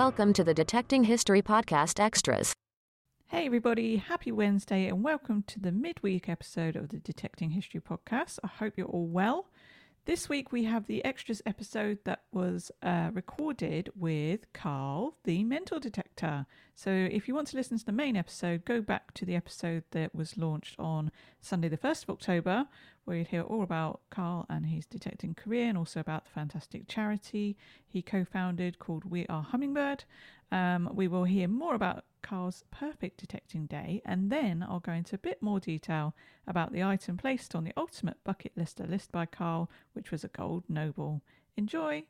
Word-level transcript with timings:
Welcome 0.00 0.32
to 0.32 0.44
the 0.44 0.54
Detecting 0.54 1.04
History 1.04 1.42
Podcast 1.42 2.00
Extras. 2.00 2.54
Hey, 3.26 3.44
everybody, 3.44 3.98
happy 3.98 4.32
Wednesday, 4.32 4.86
and 4.86 5.04
welcome 5.04 5.42
to 5.48 5.60
the 5.60 5.72
midweek 5.72 6.26
episode 6.26 6.74
of 6.74 6.88
the 6.88 7.00
Detecting 7.00 7.50
History 7.50 7.82
Podcast. 7.82 8.38
I 8.42 8.46
hope 8.46 8.78
you're 8.78 8.86
all 8.86 9.08
well. 9.08 9.50
This 10.06 10.26
week 10.26 10.52
we 10.52 10.64
have 10.64 10.86
the 10.86 11.04
extras 11.04 11.42
episode 11.44 11.98
that 12.06 12.22
was 12.32 12.70
uh, 12.82 13.10
recorded 13.12 13.90
with 13.94 14.50
Karl, 14.54 15.18
the 15.24 15.44
mental 15.44 15.78
detector. 15.78 16.46
So 16.82 16.90
if 16.90 17.28
you 17.28 17.34
want 17.34 17.46
to 17.48 17.58
listen 17.58 17.76
to 17.76 17.84
the 17.84 17.92
main 17.92 18.16
episode, 18.16 18.64
go 18.64 18.80
back 18.80 19.12
to 19.12 19.26
the 19.26 19.36
episode 19.36 19.84
that 19.90 20.14
was 20.14 20.38
launched 20.38 20.76
on 20.80 21.12
Sunday, 21.38 21.68
the 21.68 21.76
1st 21.76 22.04
of 22.04 22.08
October, 22.08 22.68
where 23.04 23.18
you'd 23.18 23.26
hear 23.26 23.42
all 23.42 23.62
about 23.62 24.00
Karl 24.08 24.46
and 24.48 24.64
his 24.64 24.86
detecting 24.86 25.34
career 25.34 25.68
and 25.68 25.76
also 25.76 26.00
about 26.00 26.24
the 26.24 26.30
fantastic 26.30 26.88
charity 26.88 27.58
he 27.86 28.00
co 28.00 28.24
founded 28.24 28.78
called 28.78 29.04
We 29.04 29.26
Are 29.26 29.42
Hummingbird. 29.42 30.04
Um, 30.50 30.88
we 30.94 31.06
will 31.06 31.24
hear 31.24 31.48
more 31.48 31.74
about 31.74 32.06
Karl's 32.22 32.64
perfect 32.70 33.20
detecting 33.20 33.66
day, 33.66 34.00
and 34.06 34.32
then 34.32 34.64
I'll 34.66 34.80
go 34.80 34.92
into 34.92 35.16
a 35.16 35.18
bit 35.18 35.42
more 35.42 35.60
detail 35.60 36.14
about 36.46 36.72
the 36.72 36.82
item 36.82 37.18
placed 37.18 37.54
on 37.54 37.64
the 37.64 37.74
ultimate 37.76 38.24
bucket 38.24 38.52
lister 38.56 38.86
list 38.86 39.12
by 39.12 39.26
Karl, 39.26 39.70
which 39.92 40.10
was 40.10 40.24
a 40.24 40.28
gold 40.28 40.64
noble. 40.66 41.20
Enjoy! 41.58 42.04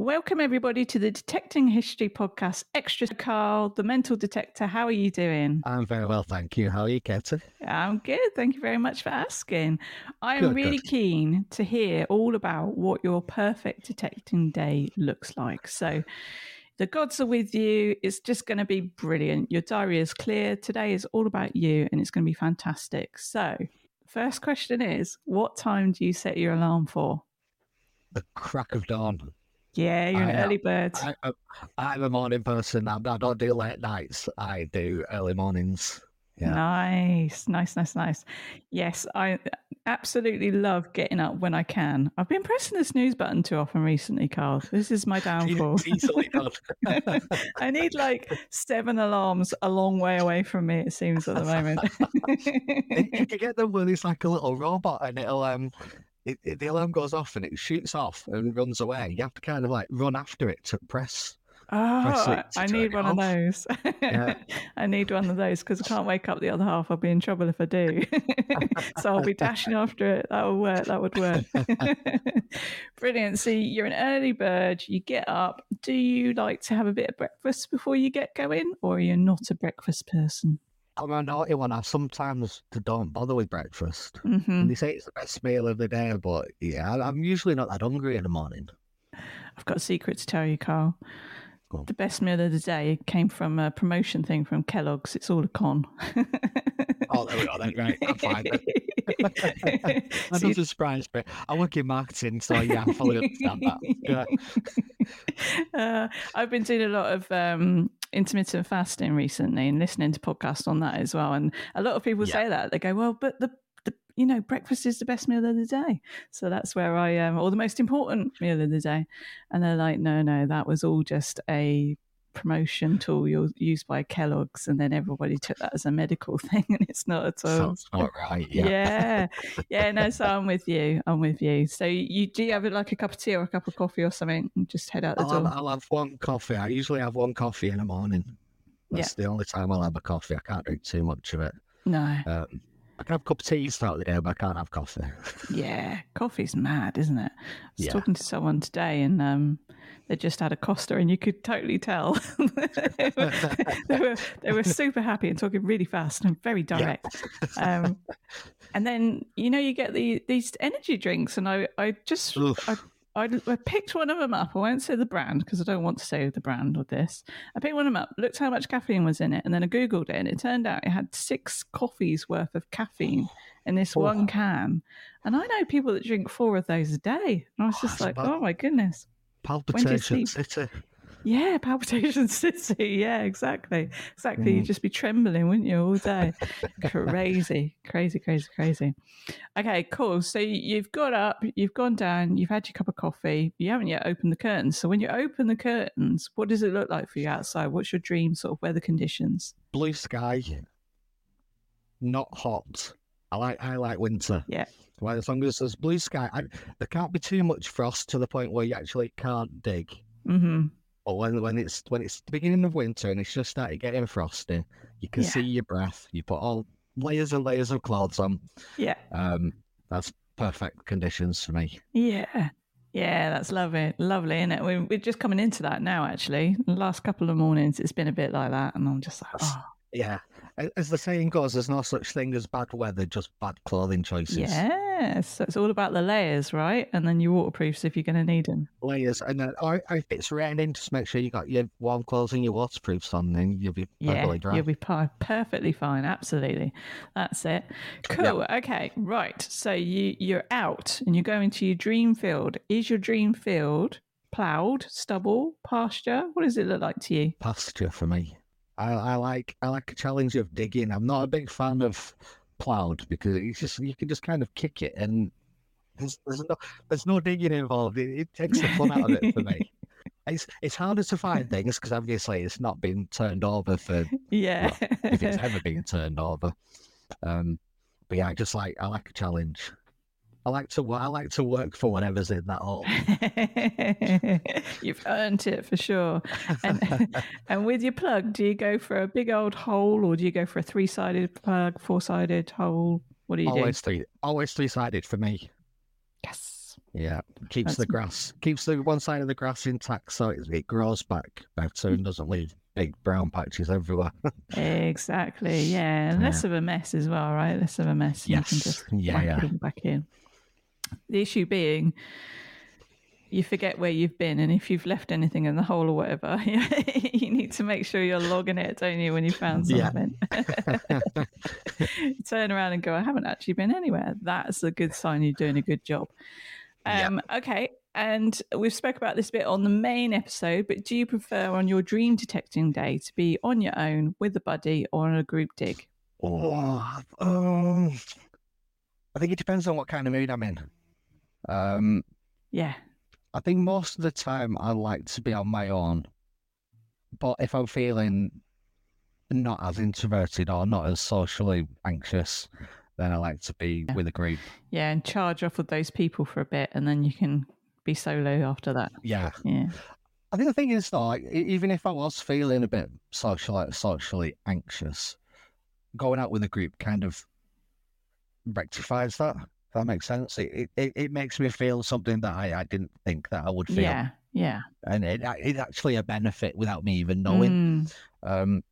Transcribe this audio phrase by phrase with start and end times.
[0.00, 2.62] Welcome, everybody, to the Detecting History Podcast.
[2.72, 4.68] Extra Karl, the mental detector.
[4.68, 5.60] How are you doing?
[5.64, 6.70] I'm very well, thank you.
[6.70, 7.40] How are you, Katie?
[7.66, 8.20] I'm good.
[8.36, 9.80] Thank you very much for asking.
[10.22, 10.86] I'm Good, really good.
[10.86, 15.66] keen to hear all about what your perfect detecting day looks like.
[15.66, 16.04] So,
[16.76, 17.96] the gods are with you.
[18.00, 19.50] It's just going to be brilliant.
[19.50, 20.54] Your diary is clear.
[20.54, 23.18] Today is all about you and it's going to be fantastic.
[23.18, 23.56] So,
[24.06, 27.24] first question is what time do you set your alarm for?
[28.12, 29.32] The crack of dawn.
[29.74, 30.92] Yeah, you're an I, uh, early bird.
[30.96, 31.14] I,
[31.76, 32.88] I'm a morning person.
[32.88, 34.28] I, I don't do late nights.
[34.38, 36.00] I do early mornings.
[36.36, 36.50] yeah.
[36.50, 38.24] Nice, nice, nice, nice.
[38.70, 39.38] Yes, I
[39.86, 42.10] absolutely love getting up when I can.
[42.18, 44.62] I've been pressing the snooze button too often recently, Karl.
[44.70, 45.80] This is my downfall.
[45.86, 47.20] Easily done.
[47.58, 51.44] I need like seven alarms a long way away from me, it seems at the
[51.44, 51.80] moment.
[52.28, 55.70] You can get them when it's like a little robot and it'll um
[56.28, 59.14] it, it, the alarm goes off and it shoots off and runs away.
[59.16, 61.36] You have to kind of like run after it to press.
[61.72, 63.66] oh, it to I need one of those.
[64.02, 64.34] Yeah.
[64.76, 66.90] I need one of those because I can't wake up the other half.
[66.90, 68.02] I'll be in trouble if I do.
[69.00, 70.26] so I'll be dashing after it.
[70.28, 70.84] That would work.
[70.84, 71.44] That would work.
[73.00, 73.38] Brilliant.
[73.38, 74.84] So you're an early bird.
[74.86, 75.64] You get up.
[75.80, 79.00] Do you like to have a bit of breakfast before you get going, or are
[79.00, 80.58] you not a breakfast person?
[80.98, 81.72] I'm a naughty one.
[81.72, 84.18] I sometimes don't bother with breakfast.
[84.22, 87.22] hmm And they say it's the best meal of the day, but yeah, I- I'm
[87.24, 88.68] usually not that hungry in the morning.
[89.56, 90.96] I've got a secret to tell you, Karl.
[91.86, 95.14] The best meal of the day came from a promotion thing from Kellogg's.
[95.14, 95.84] It's all a con.
[97.10, 97.56] Oh, there we go.
[97.58, 97.72] Then.
[97.74, 98.44] Right, I'm fine.
[99.18, 101.22] That doesn't surprise me.
[101.48, 103.78] I work in marketing, so yeah, I fully understand that.
[105.72, 105.72] Yeah.
[105.74, 110.66] uh, I've been doing a lot of um, intermittent fasting recently and listening to podcasts
[110.66, 111.34] on that as well.
[111.34, 112.32] And a lot of people Yeah.
[112.32, 113.50] say that they go, "Well, but the,
[113.84, 117.10] the you know breakfast is the best meal of the day." So that's where I
[117.10, 119.06] am, or the most important meal of the day.
[119.50, 121.96] And they're like, "No, no, that was all just a."
[122.34, 126.64] promotion tool you're used by Kellogg's and then everybody took that as a medical thing
[126.68, 127.58] and it's not at all.
[127.58, 128.46] Sounds not right.
[128.50, 128.68] Yeah.
[128.68, 129.26] yeah.
[129.68, 131.00] Yeah, no, so I'm with you.
[131.06, 131.66] I'm with you.
[131.66, 134.02] So you do you have like a cup of tea or a cup of coffee
[134.02, 135.52] or something and just head out the I'll have, door?
[135.54, 136.56] I'll have one coffee.
[136.56, 138.24] I usually have one coffee in the morning.
[138.90, 140.34] That's the only time I'll have a coffee.
[140.36, 141.52] I can't drink too much of it.
[141.84, 142.16] No.
[142.26, 142.60] Um,
[142.98, 145.02] I can have a cup of tea throughout the day, but I can't have coffee.
[145.52, 146.00] Yeah.
[146.14, 147.32] Coffee's mad, isn't it?
[147.38, 147.92] I was Yeah.
[147.92, 149.58] talking to someone today and um
[150.08, 152.14] they just had a Costa and you could totally tell.
[152.98, 153.32] they, were,
[153.88, 157.22] they were they were super happy and talking really fast and very direct.
[157.56, 157.96] Um
[158.74, 162.76] and then you know you get the these energy drinks and I I just I,
[163.16, 164.50] I, I picked one of them up.
[164.54, 167.24] I won't say the brand because I don't want to say the brand of this.
[167.56, 169.64] I picked one of them up, looked how much caffeine was in it, and then
[169.64, 173.28] I Googled it, and it turned out it had six coffees worth of caffeine
[173.66, 174.00] in this Oh.
[174.00, 174.82] one can.
[175.24, 177.46] And I know people that drink four of those a day.
[177.58, 179.06] And I was Oh, just like, oh my goodness.
[179.42, 180.26] Palpitation?
[180.26, 180.68] City.
[181.28, 182.88] Yeah, palpitation city.
[183.04, 183.90] Yeah, exactly.
[184.14, 184.54] Exactly.
[184.54, 184.66] You'd Mm.
[184.66, 186.32] just be trembling, wouldn't you, all day?
[186.86, 188.94] crazy, crazy, crazy, crazy.
[189.58, 190.22] Okay, cool.
[190.22, 193.88] So you've got up, you've gone down, you've had your cup of coffee, you haven't
[193.88, 194.78] yet opened the curtains.
[194.78, 197.66] So when you open the curtains, what does it look like for you outside?
[197.68, 199.54] What's your dream sort of weather conditions?
[199.72, 200.42] Blue sky.
[202.00, 202.92] Not hot.
[203.30, 204.44] I like I like winter.
[204.48, 204.64] Yeah.
[205.00, 206.42] Well, as long as there's blue sky, I,
[206.78, 209.94] there can't be too much frost to the point where you actually can't dig.
[210.26, 210.66] hmm
[211.08, 214.04] But when when it's when it's the beginning of winter and it's just started getting
[214.04, 214.62] frosty,
[215.00, 215.28] you can Yeah.
[215.30, 216.06] see your breath.
[216.12, 216.66] You put all
[216.98, 218.38] layers and layers of clothes on.
[218.76, 218.94] Yeah.
[219.12, 219.54] Um,
[219.88, 221.80] that's perfect conditions for me.
[221.94, 222.50] Yeah.
[222.92, 223.94] Yeah, that's lovely.
[223.96, 224.62] Lovely, isn't it?
[224.62, 226.56] We're, we're just coming into that now, actually.
[226.66, 228.74] The last couple of mornings, it's been a bit like that.
[228.74, 230.18] And I'm just like, oh, Yeah,
[230.76, 234.36] as the saying goes, there's no such thing as bad weather, just bad clothing choices.
[234.36, 235.28] yes.
[235.28, 236.88] So it's all about the layers, right?
[236.92, 238.68] And then your waterproofs if you're going to need them.
[238.82, 242.02] Layers, and then or, or if it's raining, just make sure you got your warm
[242.02, 244.56] clothes and your waterproofs on, then you'll be Yeah, perfectly dry.
[244.56, 244.74] you'll be
[245.20, 246.04] perfectly fine.
[246.04, 246.72] Absolutely,
[247.14, 247.64] that's it.
[248.08, 248.44] Cool.
[248.50, 249.40] Okay, right.
[249.40, 252.56] So you you're out and you're going to your dream field.
[252.68, 254.00] Is your dream field
[254.32, 256.24] ploughed, stubble, pasture?
[256.34, 257.32] What does it look like to you?
[257.40, 258.36] Pasture for me.
[258.78, 260.90] I, I like I like a challenge of digging.
[260.92, 262.14] I'm not a big fan of
[262.58, 265.30] ploughed because it's just you can just kind of kick it and
[265.96, 266.56] there's, there's no
[266.88, 267.98] there's no digging involved.
[267.98, 269.72] It, it takes the fun out of it for me.
[270.28, 274.76] It's it's harder to find things because obviously it's not been turned over for Yeah.
[274.80, 276.52] if it's ever been turned over.
[277.22, 277.58] Um,
[278.08, 279.72] but yeah, I just like I like a challenge.
[280.48, 282.86] I like to I like to work for whatever's in that hole.
[284.82, 286.22] You've earned it for sure.
[286.64, 287.14] And,
[287.48, 290.30] and with your plug, do you go for a big old hole or do you
[290.30, 293.02] go for a three sided plug, four sided hole?
[293.26, 295.50] What do you always three always three sided for me.
[296.24, 296.78] Yes.
[296.94, 300.48] Yeah, keeps the That's- grass keeps the one side of the grass intact so it,
[300.50, 302.04] it grows back better and mm.
[302.04, 304.12] doesn't leave big brown patches everywhere.
[304.56, 305.60] Exactly.
[305.60, 306.12] Yeah.
[306.12, 307.60] And less of a mess as well, right?
[307.60, 308.24] Less of a mess.
[308.24, 309.40] and You can just Yeah, yeah.
[309.52, 310.06] back in.
[311.10, 311.92] The issue being,
[313.30, 316.40] you forget where you've been, and if you've left anything in the hole or whatever,
[316.46, 319.90] you need to make sure you're logging it, don't you, when you found Yeah.
[319.92, 320.14] something?
[322.26, 324.14] Turn around and go, I haven't actually been anywhere.
[324.22, 326.08] That's a good sign you're doing a good job.
[326.86, 327.06] Yeah.
[327.06, 327.70] Um, Okay.
[327.94, 331.66] And we've spoke about this bit on the main episode, but do you prefer on
[331.66, 335.24] your dream detecting day to be on your own with a buddy or on a
[335.24, 335.84] group dig?
[336.22, 337.92] oh, um,
[339.16, 340.60] I think it depends on what kind of mood I'm in.
[341.48, 342.02] Um,
[342.50, 342.74] Yeah.
[343.34, 346.06] I think most of the time I like to be on my own.
[347.18, 348.30] But if I'm feeling
[349.30, 352.48] not as introverted or not as socially anxious,
[352.96, 354.38] then I like to be with a group.
[354.70, 354.90] Yeah.
[354.90, 357.46] And charge off with those people for a bit and then you can
[357.84, 358.92] be solo after that.
[359.02, 359.30] Yeah.
[359.44, 359.68] Yeah.
[360.32, 363.64] I think the thing is though, like, even if I was feeling a bit social,
[363.72, 365.16] socially anxious,
[365.96, 367.24] going out with a group kind of
[368.46, 369.36] rectifies that.
[369.68, 370.38] If that makes sense.
[370.38, 373.68] It, it, it makes me feel something that I, I didn't think that I would
[373.68, 373.82] feel.
[373.82, 374.08] Yeah.
[374.32, 374.60] Yeah.
[374.84, 377.84] And it, it's actually a benefit without me even knowing.
[377.84, 378.62] Mm, Um,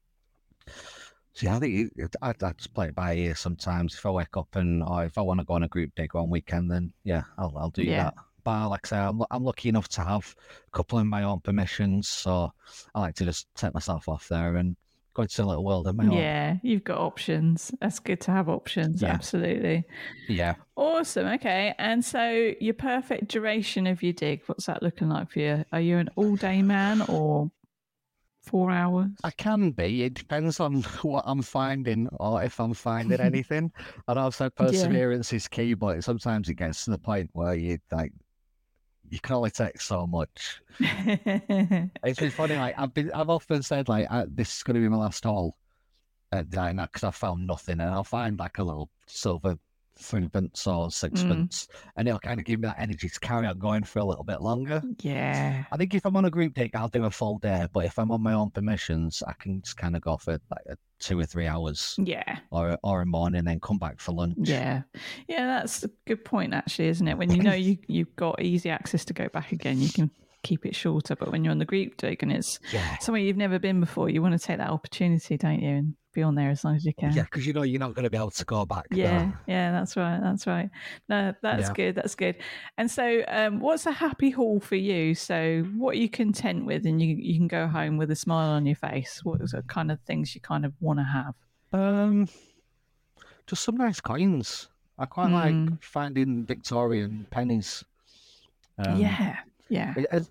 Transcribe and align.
so 1.34 1.46
yeah, 1.46 1.56
I 1.56 1.58
think 1.60 1.92
it, 1.96 2.16
I, 2.22 2.30
I 2.30 2.52
just 2.52 2.72
play 2.72 2.88
it 2.88 2.94
by 2.94 3.14
ear 3.14 3.34
sometimes. 3.34 3.94
If 3.94 4.06
I 4.06 4.10
wake 4.10 4.36
up 4.36 4.56
and 4.56 4.82
or 4.82 5.04
if 5.04 5.18
I 5.18 5.20
want 5.20 5.40
to 5.40 5.44
go 5.44 5.54
on 5.54 5.64
a 5.64 5.68
group 5.68 5.90
dig 5.94 6.14
one 6.14 6.30
weekend, 6.30 6.70
then 6.70 6.92
yeah, 7.04 7.24
I'll 7.36 7.52
I'll 7.58 7.70
do 7.70 7.82
Yeah. 7.82 8.04
that. 8.04 8.14
But 8.42 8.68
like 8.70 8.86
I 8.86 8.88
say, 8.88 8.96
I'm, 8.98 9.20
I'm 9.30 9.44
lucky 9.44 9.68
enough 9.68 9.88
to 9.88 10.02
have 10.02 10.34
a 10.66 10.70
couple 10.76 10.98
of 10.98 11.06
my 11.06 11.24
own 11.24 11.40
permissions, 11.40 12.08
so 12.08 12.52
I 12.94 13.00
like 13.00 13.16
to 13.16 13.24
just 13.24 13.48
take 13.54 13.74
myself 13.74 14.08
off 14.08 14.28
there 14.28 14.56
and 14.56 14.76
go 15.16 15.22
into 15.22 15.42
a 15.42 15.46
little 15.46 15.64
world 15.64 15.86
of 15.86 15.96
my 15.96 16.04
own. 16.04 16.12
yeah. 16.12 16.56
You've 16.62 16.84
got 16.84 16.98
options. 16.98 17.72
That's 17.80 17.98
good 17.98 18.20
to 18.22 18.30
have 18.30 18.48
options. 18.48 19.02
Yeah. 19.02 19.08
Absolutely. 19.08 19.84
Yeah. 20.28 20.54
Awesome. 20.76 21.26
Okay. 21.26 21.74
And 21.78 22.04
so 22.04 22.52
your 22.60 22.74
perfect 22.74 23.28
duration 23.28 23.86
of 23.86 24.02
your 24.02 24.12
dig, 24.12 24.42
what's 24.46 24.66
that 24.66 24.82
looking 24.82 25.08
like 25.08 25.30
for 25.30 25.40
you? 25.40 25.64
Are 25.72 25.80
you 25.80 25.96
an 25.98 26.10
all 26.16 26.36
day 26.36 26.62
man 26.62 27.00
or 27.02 27.50
four 28.42 28.70
hours? 28.70 29.08
I 29.24 29.30
can 29.30 29.70
be. 29.70 30.02
It 30.04 30.14
depends 30.14 30.60
on 30.60 30.82
what 31.02 31.24
I'm 31.26 31.42
finding 31.42 32.08
or 32.20 32.42
if 32.42 32.60
I'm 32.60 32.74
finding 32.74 33.20
anything. 33.30 33.72
And 34.06 34.34
said 34.34 34.54
perseverance 34.54 35.32
is 35.32 35.48
key, 35.48 35.74
but 35.74 36.04
sometimes 36.04 36.48
it 36.48 36.54
gets 36.54 36.84
to 36.84 36.90
the 36.90 36.98
point 36.98 37.30
where 37.32 37.54
you 37.54 37.78
like 37.90 38.12
you 39.10 39.20
can 39.20 39.36
only 39.36 39.50
take 39.50 39.80
so 39.80 40.06
much. 40.06 40.60
It's 40.80 42.20
been 42.20 42.30
funny. 42.30 42.56
Like 42.56 42.74
I've 42.78 42.94
been, 42.94 43.12
I've 43.12 43.30
often 43.30 43.62
said 43.62 43.88
like 43.88 44.06
uh, 44.10 44.26
this 44.28 44.56
is 44.56 44.62
going 44.62 44.74
to 44.76 44.80
be 44.80 44.88
my 44.88 44.96
last 44.96 45.24
haul 45.24 45.56
at 46.32 46.50
Diner 46.50 46.88
because 46.92 47.04
I 47.04 47.10
found 47.10 47.46
nothing, 47.46 47.80
and 47.80 47.90
I'll 47.90 48.04
find 48.04 48.38
like 48.38 48.58
a 48.58 48.64
little 48.64 48.90
silver 49.06 49.58
threepence 49.98 50.66
or 50.66 50.90
six 50.90 51.20
sixpence, 51.20 51.68
mm. 51.70 51.90
and 51.96 52.08
it'll 52.08 52.20
kind 52.20 52.38
of 52.38 52.46
give 52.46 52.60
me 52.60 52.68
that 52.68 52.78
energy 52.78 53.08
to 53.08 53.20
carry 53.20 53.46
on 53.46 53.58
going 53.58 53.82
for 53.84 54.00
a 54.00 54.04
little 54.04 54.24
bit 54.24 54.40
longer. 54.40 54.82
yeah. 55.00 55.64
I 55.72 55.76
think 55.76 55.94
if 55.94 56.04
I'm 56.04 56.16
on 56.16 56.24
a 56.24 56.30
group 56.30 56.54
dig, 56.54 56.74
I'll 56.74 56.88
do 56.88 57.04
a 57.04 57.10
full 57.10 57.38
day, 57.38 57.66
but 57.72 57.84
if 57.84 57.98
I'm 57.98 58.10
on 58.10 58.22
my 58.22 58.32
own 58.32 58.50
permissions, 58.50 59.22
I 59.26 59.32
can 59.34 59.62
just 59.62 59.76
kind 59.76 59.96
of 59.96 60.02
go 60.02 60.16
for 60.16 60.32
like 60.32 60.66
a 60.68 60.76
two 60.98 61.18
or 61.18 61.24
three 61.26 61.46
hours 61.46 61.94
Yeah. 61.98 62.38
or 62.50 62.78
or 62.82 63.02
a 63.02 63.06
morning, 63.06 63.44
then 63.44 63.60
come 63.60 63.78
back 63.78 64.00
for 64.00 64.12
lunch. 64.12 64.36
Yeah. 64.40 64.82
Yeah, 65.28 65.46
that's 65.46 65.84
a 65.84 65.90
good 66.06 66.24
point 66.24 66.54
actually, 66.54 66.88
isn't 66.88 67.06
it? 67.08 67.18
When 67.18 67.30
you 67.30 67.42
know 67.42 67.54
you 67.54 67.78
you've 67.86 68.14
got 68.16 68.40
easy 68.42 68.70
access 68.70 69.04
to 69.06 69.12
go 69.12 69.28
back 69.28 69.52
again, 69.52 69.80
you 69.80 69.90
can 69.90 70.10
keep 70.46 70.64
it 70.66 70.74
shorter. 70.76 71.14
But 71.16 71.30
when 71.32 71.44
you're 71.44 71.50
on 71.52 71.58
the 71.58 71.64
group 71.64 71.96
dig 71.96 72.22
and 72.22 72.32
it's 72.32 72.58
yeah, 72.72 72.98
somewhere 72.98 73.22
you've 73.22 73.36
never 73.36 73.58
been 73.58 73.80
before, 73.80 74.08
you 74.08 74.22
want 74.22 74.38
to 74.38 74.44
take 74.46 74.58
that 74.58 74.70
opportunity, 74.70 75.36
don't 75.36 75.60
you? 75.60 75.70
And 75.70 75.94
be 76.14 76.22
on 76.22 76.34
there 76.34 76.48
as 76.48 76.64
long 76.64 76.74
as 76.76 76.84
you 76.86 76.94
can. 76.94 77.12
yeah, 77.12 77.24
because 77.24 77.46
you 77.46 77.52
know 77.52 77.60
you're 77.62 77.78
not 77.78 77.92
going 77.94 78.04
to 78.04 78.10
be 78.10 78.16
able 78.16 78.30
to 78.30 78.44
go 78.46 78.64
back. 78.64 78.86
Yeah, 78.90 79.32
yeah, 79.46 79.70
that's 79.72 79.98
right. 79.98 80.18
That's 80.22 80.46
right. 80.46 80.70
No, 81.10 81.34
that's 81.42 81.68
Yeah. 81.68 81.72
good. 81.74 81.94
That's 81.96 82.14
good. 82.14 82.36
And 82.78 82.90
so, 82.90 83.22
um, 83.28 83.60
what's 83.60 83.84
a 83.84 83.92
happy 83.92 84.30
haul 84.30 84.58
for 84.60 84.76
you? 84.76 85.14
So, 85.14 85.64
what 85.76 85.90
are 85.94 85.98
you 85.98 86.08
content 86.08 86.64
with, 86.64 86.86
and 86.86 87.02
you 87.02 87.16
you 87.16 87.36
can 87.36 87.48
go 87.48 87.66
home 87.68 87.98
with 87.98 88.10
a 88.10 88.16
smile 88.16 88.50
on 88.52 88.64
your 88.64 88.76
face? 88.76 89.20
What 89.24 89.42
are 89.42 89.46
the 89.46 89.62
kind 89.64 89.90
of 89.92 90.00
things 90.06 90.34
you 90.34 90.40
kind 90.40 90.64
of 90.64 90.72
want 90.80 91.00
to 91.00 91.04
have? 91.04 91.34
Um, 91.74 92.28
just 93.46 93.62
some 93.62 93.76
nice 93.76 94.00
coins. 94.00 94.68
I 94.98 95.04
quite 95.04 95.28
Mm. 95.30 95.68
like 95.70 95.82
finding 95.84 96.46
Victorian 96.46 97.26
pennies. 97.30 97.84
Um, 98.78 98.98
yeah, 98.98 99.36
yeah. 99.68 99.92
it- 99.96 100.28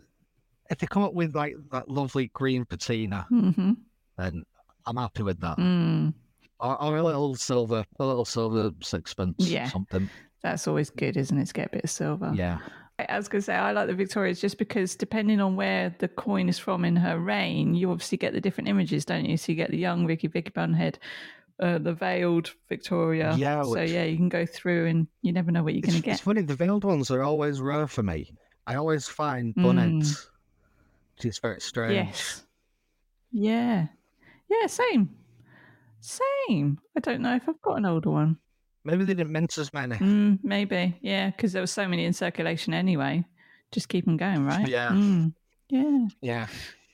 If 0.70 0.80
they 0.80 0.88
come 0.88 1.04
up 1.04 1.14
with 1.14 1.36
like 1.36 1.56
that 1.72 1.90
lovely 1.90 2.28
green 2.34 2.66
patina, 2.66 3.28
Mm-hmm. 3.32 3.74
then 4.18 4.44
I'm 4.86 4.98
happy 4.98 5.24
with 5.24 5.40
that. 5.42 5.58
Mm, 5.58 6.14
Or, 6.60 6.82
or 6.82 6.98
a 6.98 7.04
little 7.04 7.36
silver, 7.36 7.84
a 8.00 8.06
little 8.06 8.26
silver 8.26 8.72
sixpence, 8.82 9.36
Yeah. 9.50 9.68
something. 9.70 10.10
that's 10.42 10.68
always 10.68 10.90
good, 10.90 11.18
isn't 11.18 11.38
it? 11.38 11.46
To 11.48 11.54
get 11.54 11.68
a 11.68 11.70
bit 11.70 11.84
of 11.84 11.90
silver. 11.90 12.32
Yeah, 12.36 12.60
I 13.10 13.18
was 13.18 13.28
going 13.28 13.42
to 13.42 13.46
say, 13.46 13.54
I 13.56 13.72
like 13.74 13.88
the 13.88 13.94
Victorias 13.94 14.40
just 14.40 14.58
because 14.58 14.96
depending 14.96 15.42
on 15.42 15.56
where 15.56 15.94
the 16.00 16.08
coin 16.08 16.48
is 16.50 16.58
from 16.60 16.86
in 16.86 16.96
her 16.96 17.20
reign, 17.20 17.74
you 17.76 17.92
obviously 17.92 18.18
get 18.18 18.32
the 18.34 18.40
different 18.42 18.68
images, 18.70 19.04
don't 19.06 19.26
you? 19.26 19.36
So 19.38 19.52
you 19.52 19.56
get 19.58 19.70
the 19.72 19.78
young 19.78 20.08
Vicky, 20.08 20.28
Vicky 20.28 20.52
Bunhead, 20.52 20.96
uh, 21.60 21.78
the 21.80 21.94
veiled 21.94 22.54
Victoria. 22.70 23.36
Yeah, 23.38 23.64
So 23.64 23.82
yeah, 23.82 24.04
you 24.06 24.16
can 24.18 24.30
go 24.30 24.46
through 24.46 24.86
and 24.88 25.08
you 25.22 25.34
never 25.34 25.52
know 25.52 25.62
what 25.64 25.74
you're 25.74 25.82
going 25.82 25.96
to 25.98 26.02
get. 26.02 26.14
it's 26.14 26.22
funny. 26.22 26.42
The 26.44 26.56
veiled 26.56 26.84
ones 26.86 27.12
are 27.12 27.22
always 27.24 27.60
rare 27.60 27.88
for 27.88 28.04
me. 28.04 28.32
I 28.68 28.76
always 28.76 29.08
find 29.08 29.54
Mm. 29.56 29.64
Which 31.16 31.26
is 31.26 31.40
very 31.40 31.60
strange. 31.62 31.94
Yes. 31.94 32.44
Yeah. 33.32 33.88
Yeah, 34.50 34.68
same. 34.68 35.10
Same. 36.00 36.80
I 36.96 37.00
don't 37.00 37.22
know 37.22 37.36
if 37.36 37.48
I've 37.50 37.62
got 37.62 37.78
an 37.78 37.86
older 37.86 38.10
one. 38.12 38.38
Maybe 38.84 39.04
they 39.04 39.16
didn't 39.16 39.32
mint 39.32 39.58
as 39.58 39.74
many. 39.74 39.96
Mm, 39.96 40.40
maybe. 40.44 40.96
Yeah, 41.02 41.32
because 41.32 41.52
there 41.54 41.62
were 41.64 41.68
so 41.68 41.88
many 41.88 42.06
in 42.06 42.14
circulation 42.14 42.74
anyway. 42.74 43.26
Just 43.72 43.90
keep 43.90 44.06
them 44.06 44.18
going, 44.18 44.46
right? 44.46 44.68
Yeah. 44.68 44.90
Mm, 44.90 45.34
yeah. 45.70 46.08
Yeah, 46.22 46.48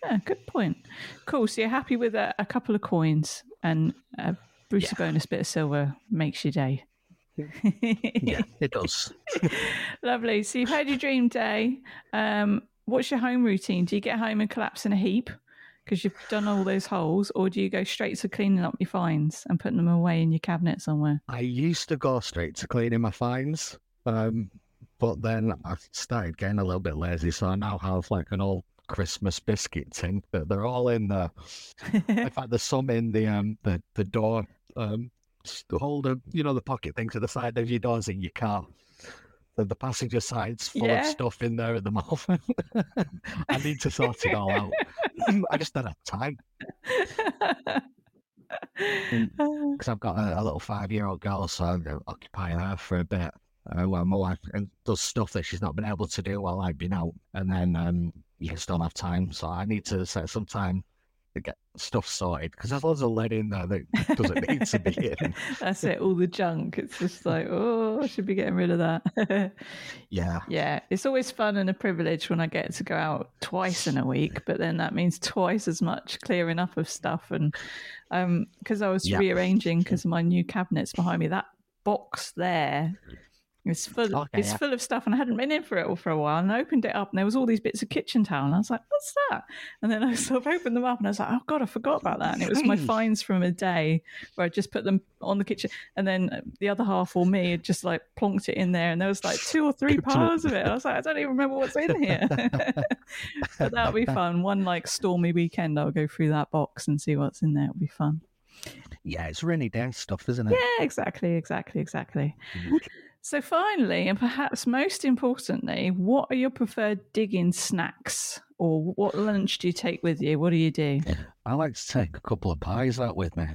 Yeah, 0.06 0.18
good 0.24 0.48
point. 0.48 0.78
Cool. 1.26 1.48
So 1.48 1.62
you're 1.62 1.70
happy 1.70 1.98
with 1.98 2.16
a, 2.16 2.34
a 2.40 2.46
couple 2.46 2.74
of 2.76 2.82
coins 2.82 3.44
and 3.62 3.94
a 4.18 4.38
Brucey 4.70 4.96
bonus 4.98 5.26
bit 5.26 5.42
of 5.42 5.48
silver 5.48 5.94
makes 6.10 6.46
your 6.46 6.54
day. 6.54 6.86
yeah, 7.36 8.42
it 8.62 8.72
does. 8.72 9.12
Lovely. 10.04 10.44
So 10.44 10.60
you've 10.60 10.70
had 10.70 10.88
your 10.88 10.98
dream 10.98 11.28
day. 11.28 11.80
Um, 12.14 12.62
what's 12.92 13.10
your 13.10 13.20
home 13.20 13.44
routine? 13.44 13.86
Do 13.86 13.96
you 13.96 14.02
get 14.02 14.20
home 14.20 14.42
and 14.42 14.50
collapse 14.50 14.86
in 14.86 14.94
a 14.94 14.98
heap 14.98 15.30
because 15.84 16.04
you've 16.04 16.14
done 16.30 16.48
all 16.48 16.64
those 16.64 16.86
holes, 16.86 17.32
or 17.34 17.50
do 17.50 17.60
you 17.60 17.70
go 17.70 17.84
straight 17.84 18.18
to 18.20 18.30
cleaning 18.30 18.64
up 18.64 18.76
your 18.80 18.88
finds 18.88 19.46
and 19.50 19.60
putting 19.60 19.78
them 19.78 19.88
away 19.88 20.22
in 20.22 20.32
your 20.32 20.40
cabinet 20.40 20.82
somewhere? 20.82 21.22
I 21.28 21.40
used 21.40 21.90
to 21.90 21.98
go 21.98 22.20
straight 22.20 22.56
to 22.58 22.68
cleaning 22.68 23.02
my 23.02 23.12
finds, 23.12 23.80
um, 24.06 24.52
But 25.00 25.22
then 25.24 25.52
I 25.66 25.76
started 25.92 26.38
getting 26.38 26.60
a 26.60 26.64
little 26.64 26.80
bit 26.80 26.96
lazy, 26.96 27.32
so 27.32 27.48
I 27.48 27.56
now 27.56 27.80
have 27.80 28.12
like 28.12 28.28
an 28.32 28.40
old 28.40 28.64
Christmas 28.88 29.40
biscuit 29.40 29.92
tin 29.92 30.22
that 30.32 30.48
they're 30.48 30.66
all 30.66 30.90
in 30.90 31.08
there. 31.08 31.32
in 32.08 32.30
fact, 32.30 32.52
there's 32.52 32.62
some 32.62 32.90
in 32.92 33.12
the 33.12 33.26
um 33.26 33.58
the 33.64 33.82
the 33.96 34.04
door 34.04 34.46
um 34.76 35.10
the 35.70 35.80
holder, 35.80 36.18
you 36.32 36.44
know, 36.44 36.54
the 36.54 36.62
pocket 36.62 36.96
thing 36.96 37.10
to 37.10 37.20
the 37.20 37.28
side 37.28 37.58
of 37.58 37.68
your 37.68 37.80
doors 37.80 38.10
in 38.10 38.22
your 38.22 38.32
car. 38.36 38.64
The, 39.58 39.66
the 39.66 39.76
passenger 39.76 40.20
side's 40.22 40.70
full 40.70 40.88
Yeah. 40.88 41.02
of 41.02 41.06
stuff 41.08 41.42
in 41.42 41.56
there 41.58 41.76
at 41.76 41.84
the 41.84 41.92
moment. 41.92 42.42
I 43.50 43.58
need 43.58 43.82
to 43.82 43.92
sort 43.92 44.26
it 44.26 44.34
all 44.34 44.52
out. 44.52 44.72
I 45.52 45.58
just 45.58 45.74
don't 45.74 45.86
have 45.88 45.96
time 46.06 46.38
because 48.78 49.88
I've 49.88 50.00
got 50.00 50.18
a, 50.18 50.40
a 50.40 50.44
little 50.44 50.60
five-year-old 50.60 51.20
girl, 51.22 51.48
so 51.48 51.66
I 51.66 51.78
occupy 52.08 52.52
her 52.52 52.78
for 52.78 53.00
a 53.00 53.04
bit. 53.04 53.32
Uh, 53.76 53.84
while 53.84 54.04
my 54.04 54.18
wife 54.18 54.40
and 54.56 54.68
does 54.86 55.00
stuff 55.00 55.32
that 55.34 55.44
she's 55.44 55.62
not 55.62 55.76
been 55.76 55.86
able 55.86 56.08
to 56.08 56.22
do 56.24 56.42
while 56.42 56.62
I've 56.62 56.80
been 56.80 56.94
out, 56.94 57.14
and 57.36 57.52
then 57.52 57.76
um, 57.76 58.12
you 58.40 58.50
just 58.50 58.68
don't 58.68 58.82
have 58.82 58.94
time. 58.96 59.32
So 59.32 59.48
I 59.48 59.66
need 59.66 59.86
to 59.86 60.04
set 60.04 60.30
some 60.30 60.46
time 60.48 60.84
to 61.34 61.40
get 61.40 61.56
stuff 61.78 62.08
sorted 62.08 62.52
because 62.52 62.70
there's 62.70 62.84
loads 62.84 63.02
of 63.02 63.12
lead 63.12 63.32
in 63.32 63.50
there 63.50 63.66
that 63.68 64.18
doesn't 64.18 64.48
need 64.50 64.66
to 64.66 64.80
be 64.80 65.16
in. 65.20 65.34
That's 65.60 65.84
it, 65.84 66.00
all 66.00 66.14
the 66.16 66.28
junk. 66.28 66.78
It's 66.78 67.00
just 67.00 67.26
like, 67.26 67.48
oh, 67.50 68.02
I 68.02 68.08
should 68.08 68.26
be 68.26 68.36
getting 68.36 68.56
rid 68.56 68.72
of 68.72 68.80
that. 68.80 69.52
Yeah, 70.10 70.40
yeah, 70.50 70.82
it's 70.90 71.06
always 71.06 71.32
fun 71.32 71.56
and 71.56 71.70
a 71.70 71.74
privilege 71.74 72.30
when 72.30 72.42
I 72.42 72.48
get 72.48 72.74
to 72.74 72.84
go 72.84 72.96
out 72.96 73.32
twice 73.40 73.88
in 73.88 73.98
a 73.98 74.06
week, 74.06 74.44
but 74.46 74.58
then 74.58 74.76
that 74.78 74.94
means 74.94 75.18
twice 75.20 75.70
as 75.70 75.82
much 75.82 76.20
clearing 76.20 76.60
up 76.60 76.76
of 76.76 76.90
stuff. 76.90 77.32
And 77.32 77.56
um, 78.12 78.48
because 78.60 78.82
I 78.82 78.90
was 78.90 79.08
Yeah. 79.08 79.20
rearranging 79.20 79.80
because 79.80 80.06
my 80.06 80.22
new 80.22 80.44
cabinets 80.44 80.92
behind 80.92 81.20
me, 81.20 81.28
that 81.30 81.46
box 81.86 82.34
there. 82.36 82.94
It's 83.64 83.86
full. 83.86 84.16
Okay, 84.16 84.40
it's 84.40 84.50
yeah. 84.50 84.58
full 84.58 84.74
of 84.74 84.82
stuff, 84.82 85.06
and 85.06 85.14
I 85.14 85.20
hadn't 85.20 85.38
been 85.38 85.52
in 85.52 85.62
for 85.62 85.78
it 85.78 85.86
all 85.86 85.96
for 85.96 86.10
a 86.10 86.18
while. 86.18 86.40
And 86.40 86.52
I 86.52 86.60
opened 86.60 86.84
it 86.86 86.96
up, 86.96 87.12
and 87.12 87.20
there 87.20 87.26
was 87.26 87.36
all 87.36 87.46
these 87.46 87.60
bits 87.60 87.84
of 87.84 87.90
kitchen 87.90 88.24
towel, 88.24 88.46
and 88.46 88.56
I 88.56 88.58
was 88.58 88.72
like, 88.72 88.82
"What's 88.90 89.14
that?" 89.30 89.44
And 89.82 89.92
then 89.92 90.04
I 90.04 90.16
sort 90.16 90.42
of 90.42 90.48
opened 90.48 90.76
them 90.76 90.84
up, 90.84 90.98
and 90.98 91.06
I 91.06 91.12
was 91.12 91.20
like, 91.20 91.30
"Oh 91.32 91.42
God, 91.46 91.62
I 91.62 91.68
forgot 91.68 92.02
about 92.02 92.20
that." 92.20 92.34
And 92.34 92.44
it 92.44 92.50
was 92.50 92.64
my 92.64 92.76
finds 92.76 93.22
from 93.22 93.44
a 93.44 93.52
day 93.52 94.02
where 94.34 94.46
I 94.46 94.50
just 94.50 94.72
put 94.72 94.84
them 94.84 95.00
on 95.22 95.38
the 95.38 95.44
kitchen, 95.44 95.70
and 95.96 96.08
then 96.08 96.54
the 96.60 96.70
other 96.70 96.84
half, 96.84 97.16
or 97.16 97.24
me, 97.28 97.52
had 97.52 97.64
just 97.64 97.84
like 97.84 98.02
plonked 98.20 98.50
it 98.50 98.58
in 98.58 98.72
there, 98.72 98.92
and 98.92 99.00
there 99.00 99.08
was 99.08 99.24
like 99.24 99.40
two 99.40 99.64
or 99.64 99.74
three 99.74 99.98
piles 100.02 100.44
of 100.44 100.54
it. 100.54 100.66
I 100.66 100.74
was 100.74 100.84
like, 100.84 100.96
"I 100.96 101.02
don't 101.02 101.18
even 101.18 101.30
remember 101.30 101.58
what's 101.58 101.76
in 101.76 102.02
here." 102.02 102.28
but 103.60 103.72
that'll 103.72 103.94
be 103.94 104.06
fun. 104.06 104.42
One 104.42 104.64
like 104.64 104.88
stormy 104.88 105.34
weekend, 105.34 105.80
I'll 105.80 105.92
go 105.92 106.08
through 106.08 106.30
that 106.30 106.50
box 106.50 106.88
and 106.88 107.00
see 107.00 107.16
what's 107.16 107.44
in 107.44 107.54
there. 107.54 107.66
It'll 107.66 107.76
be 107.76 107.86
fun. 107.86 108.22
yeah, 109.04 109.28
it's 109.28 109.44
rainy 109.44 109.70
day 109.70 109.92
stuff, 109.92 110.28
isn't 110.30 110.48
it? 110.48 110.58
Yeah, 110.60 110.84
exactly, 110.84 111.36
exactly, 111.36 111.80
exactly. 111.80 112.36
So, 113.24 113.40
finally, 113.40 114.08
and 114.08 114.20
perhaps 114.20 114.66
most 114.66 115.06
importantly, 115.06 115.92
what 115.92 116.28
are 116.32 116.36
your 116.36 116.50
preferred 116.50 117.00
digging 117.14 117.52
snacks, 117.52 118.42
or 118.58 118.82
what 118.96 119.16
lunch 119.16 119.60
do 119.60 119.68
you 119.68 119.74
take 119.74 120.02
with 120.02 120.22
you? 120.22 120.40
What 120.40 120.50
do 120.50 120.56
you 120.56 120.72
do? 120.72 121.02
I 121.46 121.54
like 121.54 121.76
to 121.76 121.88
take 121.88 122.18
a 122.18 122.22
couple 122.22 122.52
of 122.52 122.60
pies 122.60 123.00
out 123.00 123.16
with 123.16 123.38
me. 123.38 123.46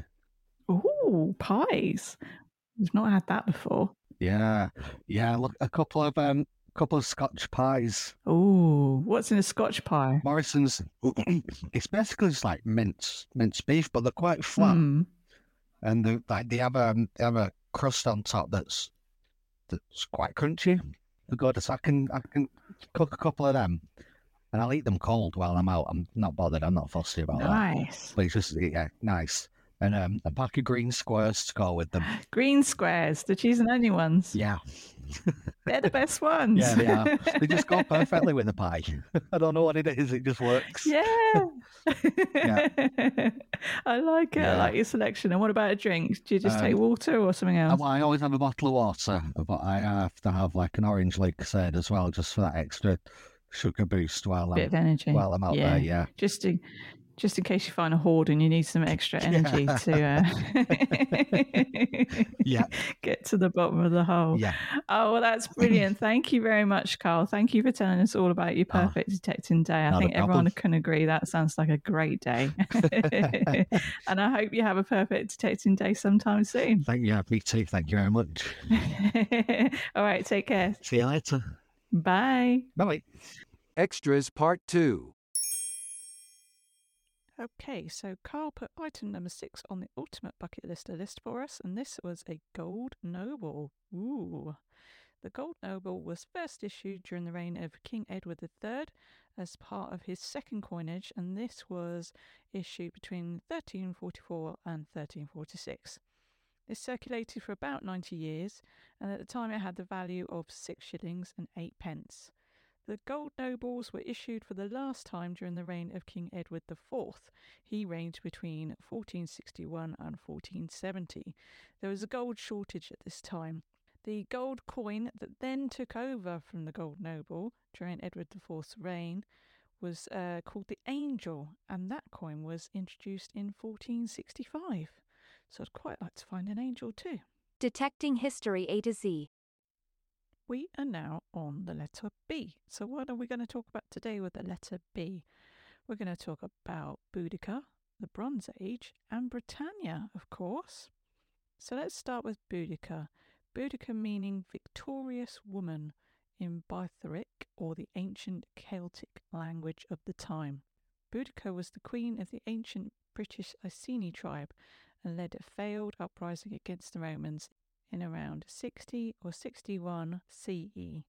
Ooh, 0.70 1.34
pies. 1.38 2.16
We've 2.78 2.94
not 2.94 3.10
had 3.10 3.26
that 3.26 3.46
before. 3.46 3.90
Yeah, 4.20 4.68
yeah, 5.08 5.36
look, 5.36 5.54
a 5.60 5.68
couple 5.68 6.02
of 6.02 6.16
um, 6.16 6.46
couple 6.74 6.98
of 6.98 7.04
Scotch 7.04 7.50
pies. 7.50 8.14
Ooh, 8.28 9.02
what's 9.04 9.32
in 9.32 9.38
a 9.38 9.42
Scotch 9.42 9.84
pie? 9.84 10.20
Morrison's. 10.24 10.80
it's 11.72 11.88
basically 11.88 12.28
just 12.28 12.44
like 12.44 12.64
mince, 12.64 13.26
mince 13.34 13.60
beef, 13.60 13.90
but 13.92 14.04
they're 14.04 14.12
quite 14.12 14.44
flat. 14.44 14.74
Hmm. 14.74 15.02
and 15.82 16.04
they 16.04 16.18
like 16.28 16.48
they 16.48 16.58
have 16.58 16.76
a 16.76 16.94
they 17.16 17.24
have 17.24 17.36
a 17.36 17.50
crust 17.72 18.06
on 18.06 18.22
top 18.22 18.50
that's 18.50 18.90
that's 19.68 20.04
quite 20.06 20.34
crunchy. 20.34 20.80
They're 21.28 21.36
good. 21.36 21.62
So 21.62 21.74
I 21.74 21.78
can 21.78 22.08
I 22.12 22.20
can 22.30 22.48
cook 22.92 23.12
a 23.12 23.16
couple 23.16 23.46
of 23.46 23.54
them, 23.54 23.80
and 24.52 24.62
I'll 24.62 24.72
eat 24.72 24.84
them 24.84 24.98
cold 24.98 25.36
while 25.36 25.56
I'm 25.56 25.68
out. 25.68 25.86
I'm 25.88 26.06
not 26.14 26.36
bothered. 26.36 26.62
I'm 26.62 26.74
not 26.74 26.90
fussy 26.90 27.22
about 27.22 27.40
that. 27.40 27.48
Nice. 27.48 28.12
But 28.14 28.26
it's 28.26 28.34
just 28.34 28.56
yeah, 28.60 28.88
nice. 29.02 29.48
And 29.80 29.94
um, 29.94 30.20
a 30.24 30.30
pack 30.30 30.56
of 30.56 30.64
green 30.64 30.90
squares 30.90 31.44
to 31.46 31.54
go 31.54 31.74
with 31.74 31.90
them. 31.90 32.02
Green 32.30 32.62
squares, 32.62 33.24
the 33.24 33.36
cheese 33.36 33.60
and 33.60 33.70
onion 33.70 33.92
ones. 33.92 34.34
Yeah, 34.34 34.56
They're 35.66 35.80
the 35.80 35.90
best 35.90 36.20
ones. 36.20 36.60
yeah, 36.60 36.74
they 36.74 36.86
are. 36.86 37.18
they 37.40 37.46
just 37.46 37.66
go 37.66 37.82
perfectly 37.88 38.32
with 38.32 38.46
the 38.46 38.52
pie. 38.52 38.82
I 39.32 39.38
don't 39.38 39.54
know 39.54 39.62
what 39.64 39.76
it 39.76 39.86
is. 39.86 40.12
It 40.12 40.22
just 40.24 40.40
works. 40.40 40.86
Yeah. 40.86 41.02
I 43.84 43.98
like 44.00 44.36
it. 44.36 44.42
I 44.42 44.56
like 44.56 44.74
your 44.74 44.84
selection. 44.84 45.32
And 45.32 45.40
what 45.40 45.50
about 45.50 45.70
a 45.70 45.76
drink? 45.76 46.24
Do 46.24 46.34
you 46.34 46.40
just 46.40 46.58
take 46.58 46.74
Um, 46.74 46.80
water 46.80 47.18
or 47.20 47.32
something 47.32 47.58
I, 47.58 47.70
else? 47.70 47.80
I 47.82 48.00
always 48.00 48.20
have 48.20 48.32
a 48.32 48.38
bottle 48.38 48.68
of 48.68 48.74
water, 48.74 49.22
but 49.36 49.60
I 49.62 49.78
have 49.80 50.14
to 50.22 50.30
have 50.32 50.54
like 50.54 50.78
an 50.78 50.84
orange 50.84 51.18
like 51.18 51.34
I 51.40 51.44
said, 51.44 51.76
as 51.76 51.90
well, 51.90 52.10
just 52.10 52.34
for 52.34 52.42
that 52.42 52.56
extra 52.56 52.98
sugar 53.50 53.86
boost 53.86 54.26
while 54.26 54.52
Bit 54.54 54.62
I'm 54.62 54.66
of 54.66 54.74
energy. 54.74 55.12
while 55.12 55.32
I'm 55.32 55.44
out 55.44 55.54
there. 55.56 55.78
Yeah. 55.78 56.06
Just 56.16 56.42
to, 56.42 56.58
just 57.16 57.38
in 57.38 57.44
case 57.44 57.66
you 57.66 57.72
find 57.72 57.94
a 57.94 57.96
hoard 57.96 58.28
and 58.28 58.42
you 58.42 58.48
need 58.48 58.62
some 58.64 58.82
extra 58.84 59.20
energy 59.22 59.66
to 59.66 60.02
uh, 60.02 60.22
Yeah. 62.44 62.64
get 63.02 63.24
to 63.26 63.36
the 63.36 63.48
bottom 63.50 63.80
of 63.80 63.90
the 63.92 64.04
hole. 64.04 64.38
Yeah. 64.38 64.52
Oh, 64.88 65.14
well, 65.14 65.22
that's 65.22 65.46
brilliant. 65.48 65.98
Thank 65.98 66.32
you 66.32 66.40
very 66.42 66.64
much, 66.64 66.98
Karl. 66.98 67.26
Thank 67.26 67.54
you 67.54 67.62
for 67.62 67.72
telling 67.72 68.00
us 68.00 68.14
all 68.14 68.30
about 68.30 68.56
your 68.56 68.66
Oh, 68.70 68.78
perfect 68.86 69.10
detecting 69.10 69.62
day. 69.62 69.86
I 69.86 69.98
think 69.98 70.12
everyone 70.14 70.48
can 70.50 70.74
agree 70.74 71.06
that 71.06 71.26
sounds 71.28 71.56
like 71.58 71.68
a 71.70 71.78
great 71.78 72.20
day. 72.20 72.50
and 74.06 74.20
I 74.20 74.30
hope 74.30 74.52
you 74.52 74.62
have 74.62 74.76
a 74.76 74.84
perfect 74.84 75.30
detecting 75.30 75.74
day 75.74 75.94
sometime 75.94 76.44
soon. 76.44 76.82
Thank 76.84 77.04
you. 77.04 77.20
Me 77.30 77.40
too. 77.40 77.64
Thank 77.66 77.90
you 77.90 77.96
very 77.98 78.10
much. 78.10 78.44
all 79.96 80.02
right, 80.04 80.24
take 80.24 80.46
care. 80.46 80.76
See 80.82 80.98
you 80.98 81.06
later. 81.06 81.42
Bye. 81.92 82.62
Bye 82.76 82.84
bye. 82.84 83.02
Extras 83.76 84.30
Part 84.30 84.60
2. 84.68 85.15
Okay, 87.38 87.86
so 87.86 88.16
Karl 88.24 88.50
put 88.50 88.70
item 88.78 89.12
number 89.12 89.28
six 89.28 89.62
on 89.68 89.80
the 89.80 89.90
ultimate 89.96 90.34
bucket 90.38 90.64
lister 90.64 90.96
list 90.96 91.20
for 91.22 91.42
us, 91.42 91.60
and 91.62 91.76
this 91.76 92.00
was 92.02 92.24
a 92.28 92.40
gold 92.54 92.94
noble. 93.02 93.72
Ooh. 93.94 94.56
The 95.22 95.28
gold 95.28 95.56
noble 95.62 96.02
was 96.02 96.26
first 96.32 96.64
issued 96.64 97.02
during 97.02 97.26
the 97.26 97.32
reign 97.32 97.62
of 97.62 97.82
King 97.82 98.06
Edward 98.08 98.38
III 98.42 98.86
as 99.36 99.56
part 99.56 99.92
of 99.92 100.02
his 100.02 100.18
second 100.18 100.62
coinage, 100.62 101.12
and 101.14 101.36
this 101.36 101.68
was 101.68 102.14
issued 102.54 102.94
between 102.94 103.42
1344 103.48 104.56
and 104.64 104.86
1346. 104.94 105.98
This 106.68 106.80
circulated 106.80 107.42
for 107.42 107.52
about 107.52 107.84
90 107.84 108.16
years, 108.16 108.62
and 108.98 109.12
at 109.12 109.18
the 109.18 109.26
time 109.26 109.50
it 109.50 109.58
had 109.58 109.76
the 109.76 109.84
value 109.84 110.26
of 110.30 110.46
six 110.48 110.86
shillings 110.86 111.34
and 111.36 111.48
eight 111.56 111.78
pence. 111.78 112.30
The 112.86 113.00
gold 113.04 113.32
nobles 113.36 113.92
were 113.92 114.02
issued 114.02 114.44
for 114.44 114.54
the 114.54 114.68
last 114.68 115.06
time 115.06 115.34
during 115.34 115.56
the 115.56 115.64
reign 115.64 115.90
of 115.94 116.06
King 116.06 116.30
Edward 116.32 116.62
IV. 116.70 117.20
He 117.64 117.84
reigned 117.84 118.20
between 118.22 118.76
1461 118.88 119.96
and 119.98 120.16
1470. 120.24 121.34
There 121.80 121.90
was 121.90 122.04
a 122.04 122.06
gold 122.06 122.38
shortage 122.38 122.92
at 122.92 123.00
this 123.04 123.20
time. 123.20 123.64
The 124.04 124.26
gold 124.30 124.66
coin 124.66 125.10
that 125.18 125.40
then 125.40 125.68
took 125.68 125.96
over 125.96 126.40
from 126.40 126.64
the 126.64 126.70
gold 126.70 127.00
noble 127.00 127.52
during 127.76 128.02
Edward 128.04 128.28
IV's 128.32 128.76
reign 128.78 129.24
was 129.80 130.06
uh, 130.12 130.42
called 130.44 130.68
the 130.68 130.78
Angel, 130.86 131.56
and 131.68 131.90
that 131.90 132.04
coin 132.12 132.44
was 132.44 132.70
introduced 132.72 133.32
in 133.34 133.52
1465. 133.60 134.92
So 135.50 135.62
I'd 135.62 135.72
quite 135.72 136.00
like 136.00 136.14
to 136.14 136.26
find 136.26 136.48
an 136.48 136.60
angel 136.60 136.92
too. 136.92 137.18
Detecting 137.58 138.16
History 138.16 138.64
A 138.68 138.80
to 138.82 138.92
Z. 138.92 139.30
We 140.48 140.68
are 140.78 140.84
now 140.84 141.24
on 141.34 141.64
the 141.64 141.74
letter 141.74 142.10
B. 142.28 142.54
So, 142.68 142.86
what 142.86 143.10
are 143.10 143.16
we 143.16 143.26
going 143.26 143.40
to 143.40 143.48
talk 143.48 143.66
about 143.68 143.82
today 143.90 144.20
with 144.20 144.34
the 144.34 144.44
letter 144.44 144.78
B? 144.94 145.24
We're 145.88 145.96
going 145.96 146.14
to 146.14 146.24
talk 146.24 146.38
about 146.44 147.00
Boudica, 147.12 147.62
the 147.98 148.06
Bronze 148.06 148.48
Age, 148.60 148.94
and 149.10 149.28
Britannia, 149.28 150.08
of 150.14 150.30
course. 150.30 150.88
So, 151.58 151.74
let's 151.74 151.96
start 151.96 152.24
with 152.24 152.38
Boudica. 152.48 153.08
Boudica 153.56 153.92
meaning 153.92 154.44
victorious 154.52 155.40
woman 155.44 155.94
in 156.38 156.62
Brythonic, 156.70 157.48
or 157.56 157.74
the 157.74 157.88
ancient 157.96 158.46
Celtic 158.54 159.22
language 159.32 159.84
of 159.90 159.98
the 160.06 160.12
time. 160.12 160.62
Boudica 161.12 161.52
was 161.52 161.70
the 161.70 161.80
queen 161.80 162.20
of 162.20 162.30
the 162.30 162.42
ancient 162.46 162.92
British 163.16 163.56
Iceni 163.64 164.12
tribe 164.12 164.52
and 165.02 165.16
led 165.16 165.34
a 165.34 165.42
failed 165.42 165.96
uprising 165.98 166.54
against 166.54 166.92
the 166.92 167.00
Romans 167.00 167.48
in 167.96 168.02
around 168.02 168.44
60 168.46 169.14
or 169.24 169.32
61 169.32 170.20
CE. 170.28 171.06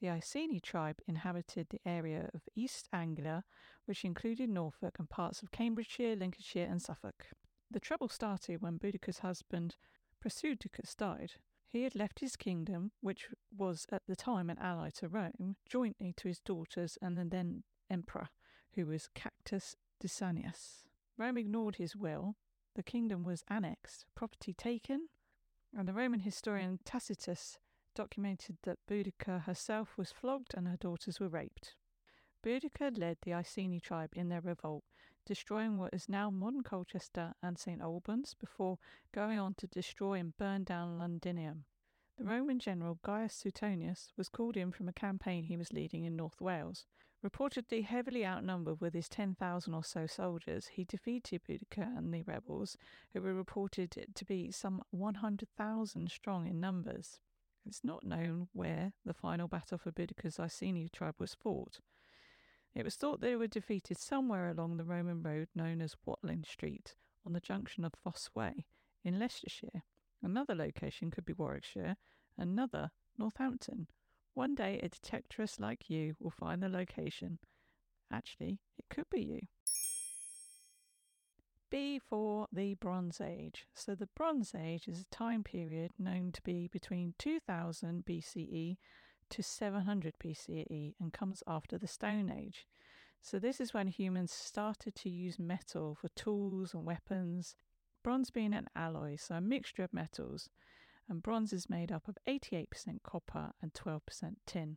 The 0.00 0.10
Iceni 0.10 0.58
tribe 0.58 0.98
inhabited 1.06 1.68
the 1.70 1.80
area 1.86 2.28
of 2.34 2.48
East 2.56 2.88
Anglia, 2.92 3.44
which 3.84 4.04
included 4.04 4.50
Norfolk 4.50 4.96
and 4.98 5.08
parts 5.08 5.42
of 5.42 5.52
Cambridgeshire, 5.52 6.16
Lincolnshire, 6.16 6.66
and 6.68 6.82
Suffolk. 6.82 7.26
The 7.70 7.78
trouble 7.78 8.08
started 8.08 8.60
when 8.60 8.78
Boudicca's 8.78 9.20
husband, 9.20 9.76
Prasutagus, 10.20 10.96
died. 10.96 11.34
He 11.68 11.84
had 11.84 11.94
left 11.94 12.18
his 12.18 12.34
kingdom, 12.34 12.90
which 13.00 13.28
was 13.56 13.86
at 13.92 14.02
the 14.08 14.16
time 14.16 14.50
an 14.50 14.58
ally 14.58 14.90
to 14.96 15.08
Rome, 15.08 15.54
jointly 15.68 16.12
to 16.16 16.26
his 16.26 16.40
daughters 16.40 16.98
and 17.00 17.16
the 17.16 17.24
then 17.24 17.62
emperor, 17.88 18.30
who 18.74 18.86
was 18.86 19.08
Cactus 19.14 19.76
Dysanius. 20.02 20.82
Rome 21.16 21.38
ignored 21.38 21.76
his 21.76 21.94
will. 21.94 22.34
The 22.74 22.82
kingdom 22.82 23.22
was 23.22 23.44
annexed, 23.48 24.06
property 24.16 24.52
taken, 24.52 25.08
and 25.76 25.86
the 25.86 25.92
Roman 25.92 26.20
historian 26.20 26.78
Tacitus 26.84 27.58
documented 27.94 28.58
that 28.62 28.78
Boudica 28.88 29.42
herself 29.42 29.98
was 29.98 30.12
flogged 30.12 30.54
and 30.54 30.68
her 30.68 30.76
daughters 30.76 31.18
were 31.18 31.28
raped. 31.28 31.74
Boudica 32.42 32.96
led 32.96 33.18
the 33.22 33.34
Iceni 33.34 33.80
tribe 33.80 34.12
in 34.14 34.28
their 34.28 34.40
revolt, 34.40 34.84
destroying 35.26 35.76
what 35.76 35.92
is 35.92 36.08
now 36.08 36.30
modern 36.30 36.62
Colchester 36.62 37.34
and 37.42 37.58
St 37.58 37.80
Albans 37.82 38.34
before 38.34 38.78
going 39.12 39.38
on 39.38 39.54
to 39.54 39.66
destroy 39.66 40.14
and 40.14 40.36
burn 40.36 40.64
down 40.64 40.98
Londinium. 40.98 41.64
The 42.16 42.24
Roman 42.24 42.58
general 42.58 42.98
Gaius 43.02 43.34
Suetonius 43.34 44.12
was 44.16 44.28
called 44.28 44.56
in 44.56 44.72
from 44.72 44.88
a 44.88 44.92
campaign 44.92 45.44
he 45.44 45.56
was 45.56 45.72
leading 45.72 46.04
in 46.04 46.16
North 46.16 46.40
Wales. 46.40 46.86
Reportedly 47.24 47.84
heavily 47.84 48.24
outnumbered 48.24 48.80
with 48.80 48.94
his 48.94 49.08
10,000 49.08 49.74
or 49.74 49.82
so 49.82 50.06
soldiers, 50.06 50.68
he 50.68 50.84
defeated 50.84 51.42
Boudica 51.42 51.96
and 51.96 52.14
the 52.14 52.22
rebels, 52.22 52.76
who 53.12 53.20
were 53.20 53.34
reported 53.34 54.14
to 54.14 54.24
be 54.24 54.52
some 54.52 54.82
100,000 54.90 56.10
strong 56.10 56.46
in 56.46 56.60
numbers. 56.60 57.18
It's 57.66 57.82
not 57.82 58.04
known 58.04 58.48
where 58.52 58.92
the 59.04 59.12
final 59.12 59.48
battle 59.48 59.78
for 59.78 59.90
Boudica's 59.90 60.38
Iceni 60.38 60.88
tribe 60.88 61.16
was 61.18 61.34
fought. 61.34 61.80
It 62.74 62.84
was 62.84 62.94
thought 62.94 63.20
they 63.20 63.34
were 63.34 63.48
defeated 63.48 63.98
somewhere 63.98 64.48
along 64.48 64.76
the 64.76 64.84
Roman 64.84 65.22
road 65.22 65.48
known 65.54 65.82
as 65.82 65.96
Watling 66.06 66.44
Street 66.44 66.94
on 67.26 67.32
the 67.32 67.40
junction 67.40 67.84
of 67.84 67.94
Fosse 67.94 68.30
Way 68.34 68.64
in 69.02 69.18
Leicestershire. 69.18 69.82
Another 70.22 70.54
location 70.54 71.10
could 71.10 71.24
be 71.24 71.32
Warwickshire, 71.32 71.96
another 72.36 72.92
Northampton. 73.18 73.88
One 74.38 74.54
day 74.54 74.78
a 74.80 74.88
detectorist 74.88 75.58
like 75.58 75.90
you 75.90 76.14
will 76.20 76.30
find 76.30 76.62
the 76.62 76.68
location. 76.68 77.40
Actually, 78.08 78.60
it 78.78 78.84
could 78.88 79.10
be 79.10 79.20
you. 79.20 79.40
B 81.70 81.98
for 81.98 82.46
the 82.52 82.74
Bronze 82.74 83.20
Age. 83.20 83.66
So, 83.74 83.96
the 83.96 84.06
Bronze 84.14 84.54
Age 84.54 84.86
is 84.86 85.00
a 85.00 85.14
time 85.16 85.42
period 85.42 85.90
known 85.98 86.30
to 86.30 86.42
be 86.42 86.68
between 86.68 87.14
2000 87.18 88.04
BCE 88.06 88.76
to 89.28 89.42
700 89.42 90.14
BCE 90.22 90.94
and 91.00 91.12
comes 91.12 91.42
after 91.48 91.76
the 91.76 91.88
Stone 91.88 92.30
Age. 92.30 92.68
So, 93.20 93.40
this 93.40 93.60
is 93.60 93.74
when 93.74 93.88
humans 93.88 94.30
started 94.30 94.94
to 94.94 95.10
use 95.10 95.40
metal 95.40 95.96
for 96.00 96.10
tools 96.10 96.74
and 96.74 96.86
weapons, 96.86 97.56
bronze 98.04 98.30
being 98.30 98.54
an 98.54 98.68
alloy, 98.76 99.16
so 99.16 99.34
a 99.34 99.40
mixture 99.40 99.82
of 99.82 99.92
metals. 99.92 100.48
And 101.08 101.22
bronze 101.22 101.52
is 101.52 101.70
made 101.70 101.90
up 101.90 102.06
of 102.06 102.18
88% 102.28 102.66
copper 103.02 103.52
and 103.62 103.72
12% 103.72 104.00
tin. 104.46 104.76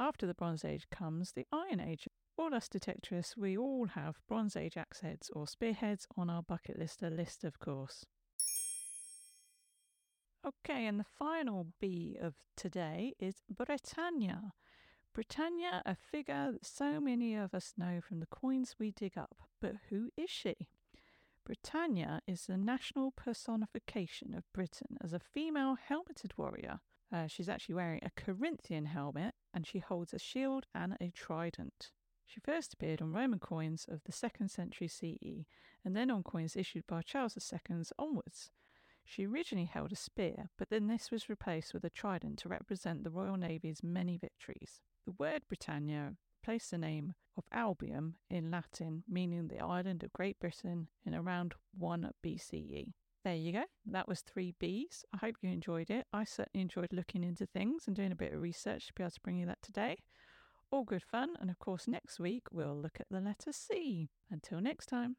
After 0.00 0.26
the 0.26 0.34
Bronze 0.34 0.64
Age 0.64 0.88
comes 0.90 1.32
the 1.32 1.46
Iron 1.52 1.80
Age. 1.80 2.08
All 2.36 2.54
us 2.54 2.68
detectorists, 2.68 3.36
we 3.36 3.58
all 3.58 3.88
have 3.88 4.20
Bronze 4.28 4.56
Age 4.56 4.76
axe 4.76 5.00
heads 5.00 5.28
or 5.34 5.46
spearheads 5.46 6.06
on 6.16 6.30
our 6.30 6.42
bucket 6.42 6.78
lister 6.78 7.10
list, 7.10 7.42
of 7.42 7.58
course. 7.58 8.06
Okay, 10.46 10.86
and 10.86 11.00
the 11.00 11.04
final 11.18 11.66
B 11.80 12.16
of 12.20 12.34
today 12.56 13.14
is 13.18 13.42
Britannia. 13.50 14.52
Britannia, 15.12 15.82
a 15.84 15.96
figure 15.96 16.52
that 16.52 16.64
so 16.64 17.00
many 17.00 17.34
of 17.34 17.52
us 17.52 17.74
know 17.76 18.00
from 18.00 18.20
the 18.20 18.26
coins 18.26 18.76
we 18.78 18.92
dig 18.92 19.18
up. 19.18 19.36
But 19.60 19.74
who 19.90 20.10
is 20.16 20.30
she? 20.30 20.68
Britannia 21.48 22.20
is 22.26 22.44
the 22.44 22.58
national 22.58 23.10
personification 23.12 24.34
of 24.34 24.52
Britain 24.52 24.98
as 25.02 25.14
a 25.14 25.18
female 25.18 25.76
helmeted 25.76 26.36
warrior. 26.36 26.80
Uh, 27.10 27.26
she's 27.26 27.48
actually 27.48 27.74
wearing 27.74 28.00
a 28.02 28.10
Corinthian 28.20 28.84
helmet 28.84 29.32
and 29.54 29.66
she 29.66 29.78
holds 29.78 30.12
a 30.12 30.18
shield 30.18 30.66
and 30.74 30.98
a 31.00 31.10
trident. 31.10 31.90
She 32.26 32.38
first 32.38 32.74
appeared 32.74 33.00
on 33.00 33.14
Roman 33.14 33.38
coins 33.38 33.86
of 33.88 34.04
the 34.04 34.12
2nd 34.12 34.50
century 34.50 34.88
CE 34.88 35.46
and 35.82 35.96
then 35.96 36.10
on 36.10 36.22
coins 36.22 36.54
issued 36.54 36.86
by 36.86 37.00
Charles 37.00 37.38
II 37.50 37.78
onwards. 37.98 38.50
She 39.02 39.26
originally 39.26 39.64
held 39.64 39.90
a 39.92 39.96
spear, 39.96 40.50
but 40.58 40.68
then 40.68 40.86
this 40.86 41.10
was 41.10 41.30
replaced 41.30 41.72
with 41.72 41.82
a 41.82 41.88
trident 41.88 42.40
to 42.40 42.50
represent 42.50 43.04
the 43.04 43.10
Royal 43.10 43.38
Navy's 43.38 43.82
many 43.82 44.18
victories. 44.18 44.82
The 45.06 45.12
word 45.12 45.44
Britannia 45.48 46.16
placed 46.42 46.70
the 46.70 46.78
name 46.78 47.14
of 47.36 47.44
Albion 47.52 48.14
in 48.28 48.50
Latin, 48.50 49.04
meaning 49.08 49.48
the 49.48 49.60
island 49.60 50.02
of 50.02 50.12
Great 50.12 50.38
Britain, 50.40 50.88
in 51.06 51.14
around 51.14 51.54
1 51.76 52.10
BCE. 52.24 52.92
There 53.24 53.34
you 53.34 53.52
go. 53.52 53.64
That 53.86 54.08
was 54.08 54.20
three 54.20 54.54
Bs. 54.60 55.04
I 55.12 55.18
hope 55.18 55.36
you 55.42 55.50
enjoyed 55.50 55.90
it. 55.90 56.06
I 56.12 56.24
certainly 56.24 56.62
enjoyed 56.62 56.92
looking 56.92 57.24
into 57.24 57.46
things 57.46 57.84
and 57.86 57.94
doing 57.94 58.12
a 58.12 58.16
bit 58.16 58.32
of 58.32 58.40
research 58.40 58.86
to 58.86 58.94
be 58.94 59.02
able 59.02 59.10
to 59.10 59.20
bring 59.20 59.38
you 59.38 59.46
that 59.46 59.62
today. 59.62 59.98
All 60.70 60.84
good 60.84 61.02
fun. 61.02 61.34
And 61.40 61.50
of 61.50 61.58
course, 61.58 61.88
next 61.88 62.20
week 62.20 62.44
we'll 62.52 62.76
look 62.76 62.98
at 63.00 63.06
the 63.10 63.20
letter 63.20 63.52
C. 63.52 64.10
Until 64.30 64.60
next 64.60 64.86
time. 64.86 65.16